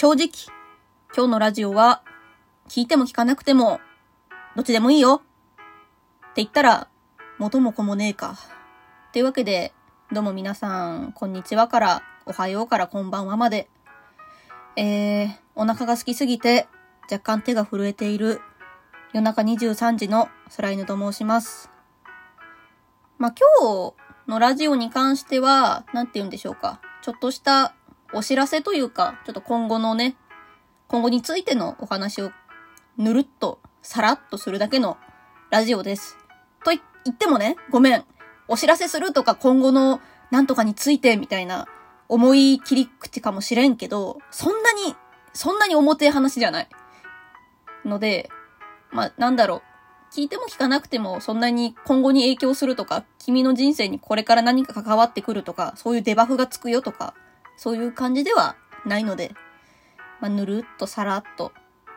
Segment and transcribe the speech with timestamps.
[0.00, 0.30] 正直、
[1.14, 2.02] 今日のラジオは、
[2.70, 3.82] 聞いても聞かなくても、
[4.56, 5.16] どっちでもいいよ。
[5.16, 6.88] って言ったら、
[7.36, 8.38] 元も子もねえか。
[9.12, 9.74] というわけで、
[10.10, 13.68] どうも皆さん、こんにちはから、おはようからこんばんはまで。
[14.74, 16.66] えー、お腹が空きすぎて、
[17.02, 18.40] 若干手が震えている、
[19.12, 21.68] 夜中23時の空犬と申します。
[23.18, 23.94] まあ、今日
[24.26, 26.80] のラジオに関しては、なんて言うんでしょうか。
[27.02, 27.74] ちょっとした
[28.12, 30.16] お知らせというか、ちょっと今後のね、
[30.88, 32.32] 今後についてのお話を
[32.96, 34.98] ぬるっと、さらっとするだけの
[35.50, 36.16] ラジオです。
[36.64, 38.04] と言ってもね、ごめん。
[38.48, 40.00] お知らせするとか今後の
[40.30, 41.68] なんとかについてみたいな
[42.08, 44.96] 思い切り口かもしれんけど、そんなに、
[45.32, 46.68] そんなに表話じゃない。
[47.84, 48.28] ので、
[48.90, 49.62] まあ、なんだろう。
[50.12, 57.14] 聞いても聞かなくてもそんなに今後に影響するとか、君の人生にこれから何か関わってくるとか、そういうデバフがつくよとか、
[57.62, 59.34] そういう感じではないので、
[60.22, 61.52] まあ、ぬるっとさらっと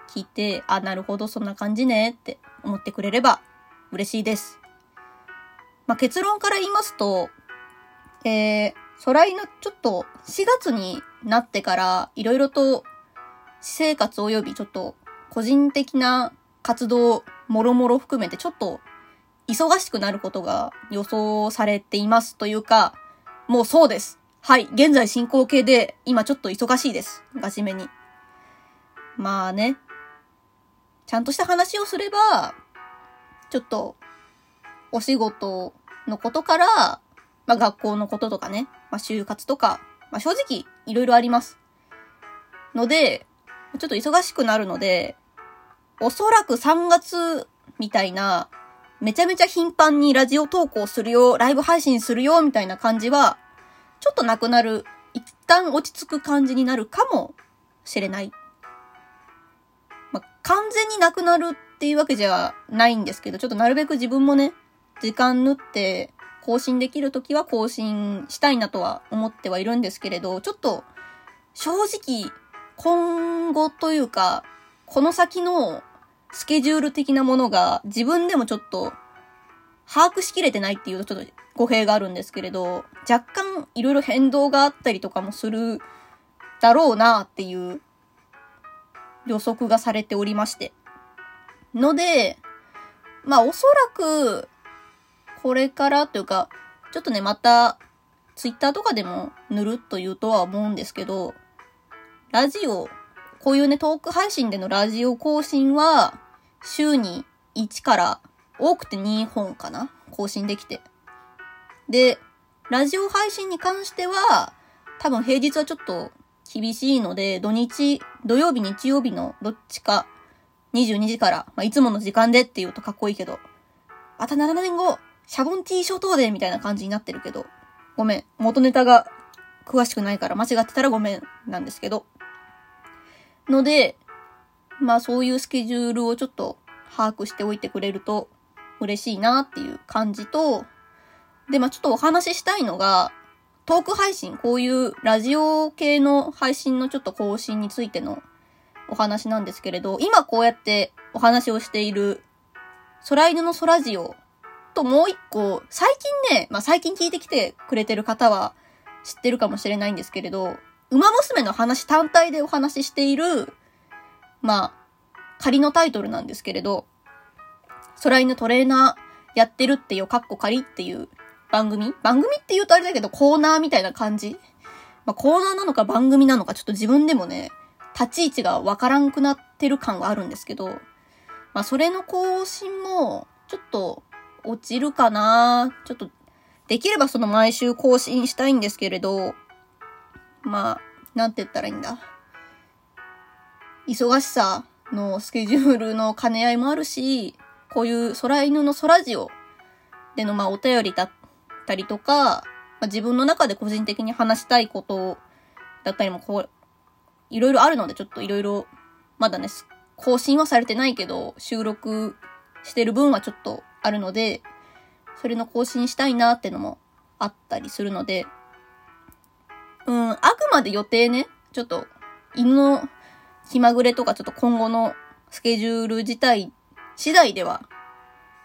[0.09, 3.39] 聞いて、あ、なるほど、そんな感じねって思ってくれれば
[3.93, 4.59] 嬉しいです。
[5.87, 7.29] まあ、結論から言いますと、
[8.25, 8.73] えー、
[9.05, 12.83] 空いのちょっと4月になってからいろいろと
[13.61, 14.95] 私生活及びちょっと
[15.29, 18.81] 個人的な活動もろもろ含めてちょっと
[19.47, 22.95] 忙しくなることが予想されていますというか、
[23.47, 24.19] もうそうです。
[24.45, 24.67] はい。
[24.73, 27.23] 現在進行形で、今ちょっと忙しいです。
[27.37, 27.87] ガチめに。
[29.15, 29.77] まあね。
[31.05, 32.53] ちゃんとした話をすれば、
[33.49, 33.95] ちょっと、
[34.91, 35.71] お仕事
[36.09, 36.67] のことから、
[37.45, 39.79] まあ学校のこととかね、まあ就活とか、
[40.11, 41.57] まあ正直いろいろあります。
[42.75, 43.25] ので、
[43.79, 45.15] ちょっと忙しくなるので、
[46.01, 47.47] おそらく3月
[47.79, 48.49] みたいな、
[48.99, 53.37] めちゃめちゃ頻繁にラジオ投稿するよ、ライブ配信するよ、みたいな感じは、
[54.03, 54.83] ちょっとなくなる、
[55.13, 57.33] 一旦落ち着く感じになるかも
[57.85, 58.33] しれない。
[60.11, 64.51] まあ、完全になくなるっていうわけじゃないんですけど、ちょっとなるべく自分もね、
[64.99, 70.83] 時間縫って更新できるときは更新したいなとは思ってはいるんですけれど、ちょっと
[71.53, 72.29] 正直
[72.75, 74.43] 今後というか、
[74.85, 75.81] この先の
[76.33, 78.91] スケジュール的なものが自分でもちょっと
[79.87, 85.79] 把握しきれてないっていうとちょっと語弊があるんですけれど、若干いろいろ変動があったりとかもする
[86.61, 87.81] だろうなっていう
[89.25, 90.73] 予測がされておりまして。
[91.73, 92.37] ので、
[93.23, 94.49] まあおそらく、
[95.41, 96.49] これからというか、
[96.91, 97.77] ちょっとね、また、
[98.35, 101.33] ツイッターとかでもぬるっと言うとは思うんですけど、
[102.31, 102.89] ラジオ
[103.43, 106.17] こういうね、トーク配信でのラジオ更新は、
[106.63, 107.25] 週に
[107.55, 108.19] 1から
[108.57, 110.79] 多くて2本かな更新できて。
[111.93, 112.17] で、
[112.71, 114.53] ラジオ配信に関しては、
[114.97, 116.11] 多分平日はちょっと
[116.51, 120.07] 厳しいので、土日、土曜日、日曜日のどっちか、
[120.73, 123.37] 22時から、まあ、いつもの時間でって言うとかっこいいけど、
[124.17, 127.45] また7年後、シャボンティー諸島でみたいな感じになってるけど、
[127.95, 128.23] ごめん。
[128.39, 129.05] 元ネタが
[129.67, 132.07] 詳しくないから間違ってたらごめんなんですけど。
[133.47, 133.97] ので、
[134.81, 136.57] まあそういうスケジュールをちょっと
[136.97, 138.29] 把握しておいてくれると
[138.79, 140.65] 嬉しいなっていう感じと、
[141.49, 143.11] で、まあちょっとお話ししたいのが、
[143.65, 148.21] トーク配信、こういうラジオ系の配信のちょっと更新についての
[148.89, 152.23] お話なんですけれど、今こうやってお話をしている、
[153.07, 154.15] 空犬の空ジオ
[154.73, 155.89] ともう一個、最
[156.29, 158.53] 近ね、まあ最近聞いてきてくれてる方は
[159.03, 160.57] 知ってるかもしれないんですけれど、
[160.89, 163.53] 馬娘の話単体でお話ししている、
[164.41, 164.73] まあ、
[165.39, 166.85] 仮のタイトルなんですけれど、
[168.01, 171.09] 空犬トレーナーやってるってよ、かっこ仮っていう
[171.53, 171.93] 番組？
[172.01, 174.37] 番組って言うとあれだけど、コーナーみたいな感じ？
[175.05, 177.51] まあ、コーナーなのか番組なのか、ちょっと自分でもね、
[177.93, 180.69] 立ち位置がわからんくなってる感はあるんですけど、
[181.53, 184.01] まあ、それの更新も、ちょっと、
[184.43, 185.71] 落ちるかな。
[185.85, 186.09] ちょっと、
[186.67, 189.35] できればその毎週更新したいんですけれど、
[190.41, 190.81] まあ、
[191.13, 191.99] なんて言ったらいいんだ。
[193.87, 197.35] 忙しさのスケジュールの兼ね合いもあるし、
[197.71, 199.29] こういう空犬の空ジオ
[200.15, 201.09] でのまあお便りだっ
[201.65, 202.43] たりとか、ま
[202.81, 205.17] あ、自分の中で個人的に話したいこと
[205.83, 206.49] だったりもこう、
[207.29, 208.67] いろいろあるのでちょっといろいろ、
[209.17, 209.47] まだね、
[209.95, 212.15] 更新はされてないけど、収録
[212.63, 214.41] してる分はちょっとあるので、
[215.21, 216.77] それの更新したいなってのも
[217.19, 218.25] あったりするので、
[219.85, 221.87] うん、あくまで予定ね、ちょっと、
[222.35, 222.87] 犬の
[223.49, 224.95] 気まぐれとかちょっと今後の
[225.29, 226.51] スケジュール自体
[226.95, 227.63] 次第では、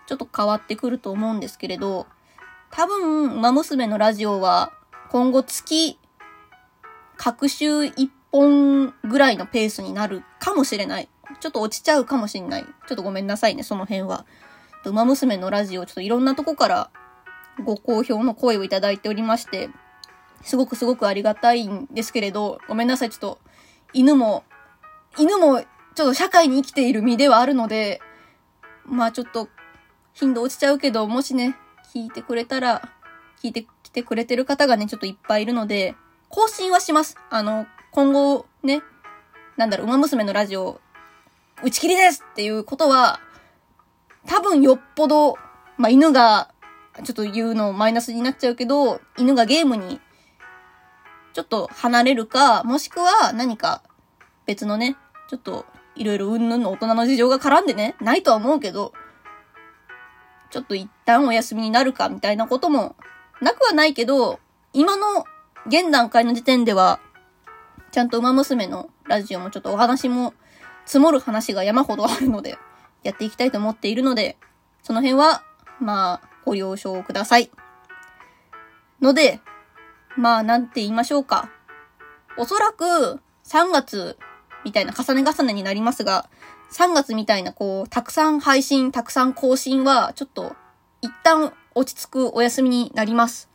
[0.07, 2.07] ちょっと変わってくると思うんですけれど、
[2.71, 4.73] 多分、馬娘のラジオは、
[5.11, 5.99] 今後月、
[7.17, 11.09] 各週1本ぐらいのペースになるかもしれない。
[11.41, 12.65] ちょっと落ちちゃうかもしれない。
[12.65, 14.27] ちょっとごめんなさいね、その辺は。
[14.85, 16.91] 馬娘のラジオ、ちょっといろんなとこから
[17.65, 19.71] ご好評の声をいただいておりまして、
[20.43, 23.39] すごくすごくありがたいんですけれど、ごめんなさい、ちょっと、
[23.93, 24.45] 犬も、
[25.19, 28.01] 犬も、ちょっと社会に生きている身ではあるので、
[28.85, 29.49] まあちょっと、
[30.13, 31.57] 頻度落ちちゃうけど、もしね、
[31.95, 32.91] 聞いてくれたら、
[33.43, 35.95] 聞いてきてくれてる方がね、ちょっといっぱいいるので、
[36.29, 37.17] 更新はします。
[37.31, 38.83] あの、今後、ね、
[39.57, 40.81] なんだろう、馬娘のラジオ、
[41.65, 43.21] 打ち切りですっていうことは、
[44.27, 45.37] 多分よっぽど、
[45.79, 46.53] まあ、犬が、
[47.05, 50.01] ちょっと言うのマイナスになっちゃうけど、犬がゲームに、
[51.33, 53.83] ちょっと離れるか、もしくは何か
[54.45, 54.97] 別のね、
[55.29, 55.65] ちょっと
[55.95, 58.93] いろいろうんぬんの大人の事情が絡んでね、ないとは思うけど、
[60.51, 62.97] ちょっと一旦お休みになるかみたいなことも
[63.41, 64.41] なくはないけど、
[64.73, 65.25] 今の
[65.67, 67.01] 現段階の時点では、
[67.91, 70.35] ちゃんと馬娘のラジオもちょっとお話も
[70.87, 72.59] 積もる話が山ほどあるので、
[73.03, 74.39] やっていきたいと思っているので、
[74.83, 75.43] その辺は、
[75.81, 77.51] まあ、ご了承ください。
[79.01, 79.41] ので、
[80.17, 81.51] まあ、なんて言いましょうか。
[82.37, 84.19] おそらく、3月
[84.65, 86.29] みたいな重ね重ねになりますが、
[86.71, 90.55] 3月みたいなこう、たくさん配信、たくさん更新は、ちょっと、
[91.01, 93.49] 一旦落ち着くお休みになります。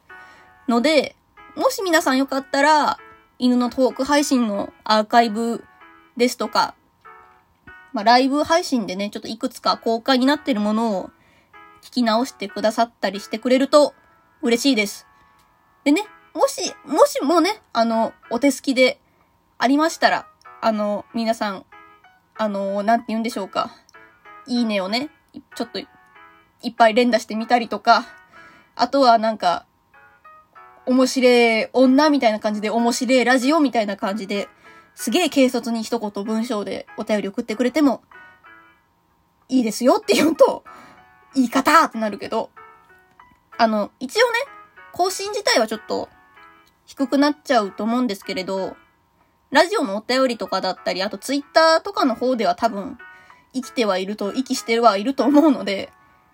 [0.67, 1.15] ので、
[1.55, 2.97] もし皆さんよかったら、
[3.37, 5.63] 犬のトーク配信のアーカイブ
[6.17, 6.75] ですとか、
[7.91, 11.09] まあ、ライブ配信でね、ちょっといくつか公開になってるものを
[11.83, 13.93] 聞き直してくださったりしてくれると
[14.41, 15.05] 嬉しいです。
[15.83, 18.99] でね、もし、もしもね、あの、お手すきで
[19.59, 20.27] ありましたら、
[20.61, 21.65] あの、皆さん、
[22.37, 23.71] あの、なんて言うんでしょうか。
[24.47, 25.09] いいねをね、
[25.55, 25.87] ちょっとい
[26.69, 28.05] っぱい連打してみたりとか、
[28.75, 29.65] あとはなんか、
[30.85, 31.29] 面白
[31.61, 34.49] い女みたいな感じで、面白いラジオみたいな感じで、
[34.95, 38.03] すげえ軽率に一言文章でお便り送ってくれても、
[39.49, 40.63] いいですよって言うと、
[41.35, 42.49] 言い方ってなるけど、
[43.57, 44.39] あの、一応ね、
[44.91, 46.09] 更新自体はちょっと
[46.85, 48.75] 低くなっちゃうと思うんですけれど、
[49.53, 52.97] ラジオのお便りとかだったり、あとツイッターとかの方では多分、
[53.53, 55.91] 生きてはいると、息してはいると思うので、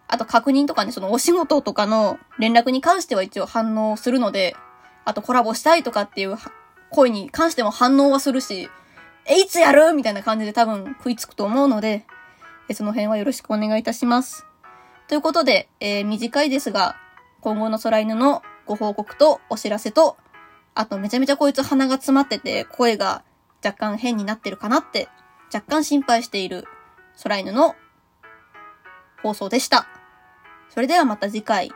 [0.07, 4.55] あと確認とかね、そのお仕事とかの連絡に関しては一応反応するので、
[5.03, 6.37] あとコラボしたいとかっていう
[6.91, 8.69] 声に関しても反応はするし、
[9.25, 12.05] え、いつやるみたいな感じで多分食いつくと思うので、
[12.69, 14.45] えその辺はよろしくお願いいたします。
[15.09, 16.95] ということで、えー、短いですが、
[17.41, 20.15] 今後の空犬のご報告とお知らせと、
[20.79, 23.21] あとめちゃめちゃこいつ鼻が詰まってて声が
[23.61, 25.09] 若干変になってるかなって
[25.53, 26.63] 若干心配している
[27.21, 27.75] 空犬の
[29.21, 29.87] 放送でした。
[30.69, 31.71] それではまた次回。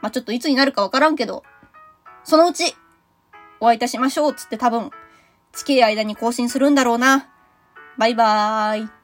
[0.00, 1.42] まあ、ちょっといつになるかわからんけど、
[2.24, 2.74] そのうち、
[3.60, 4.90] お会いいたしましょうつって多分、
[5.52, 7.28] 近い間に更新するんだろうな。
[7.98, 8.99] バイバーイ。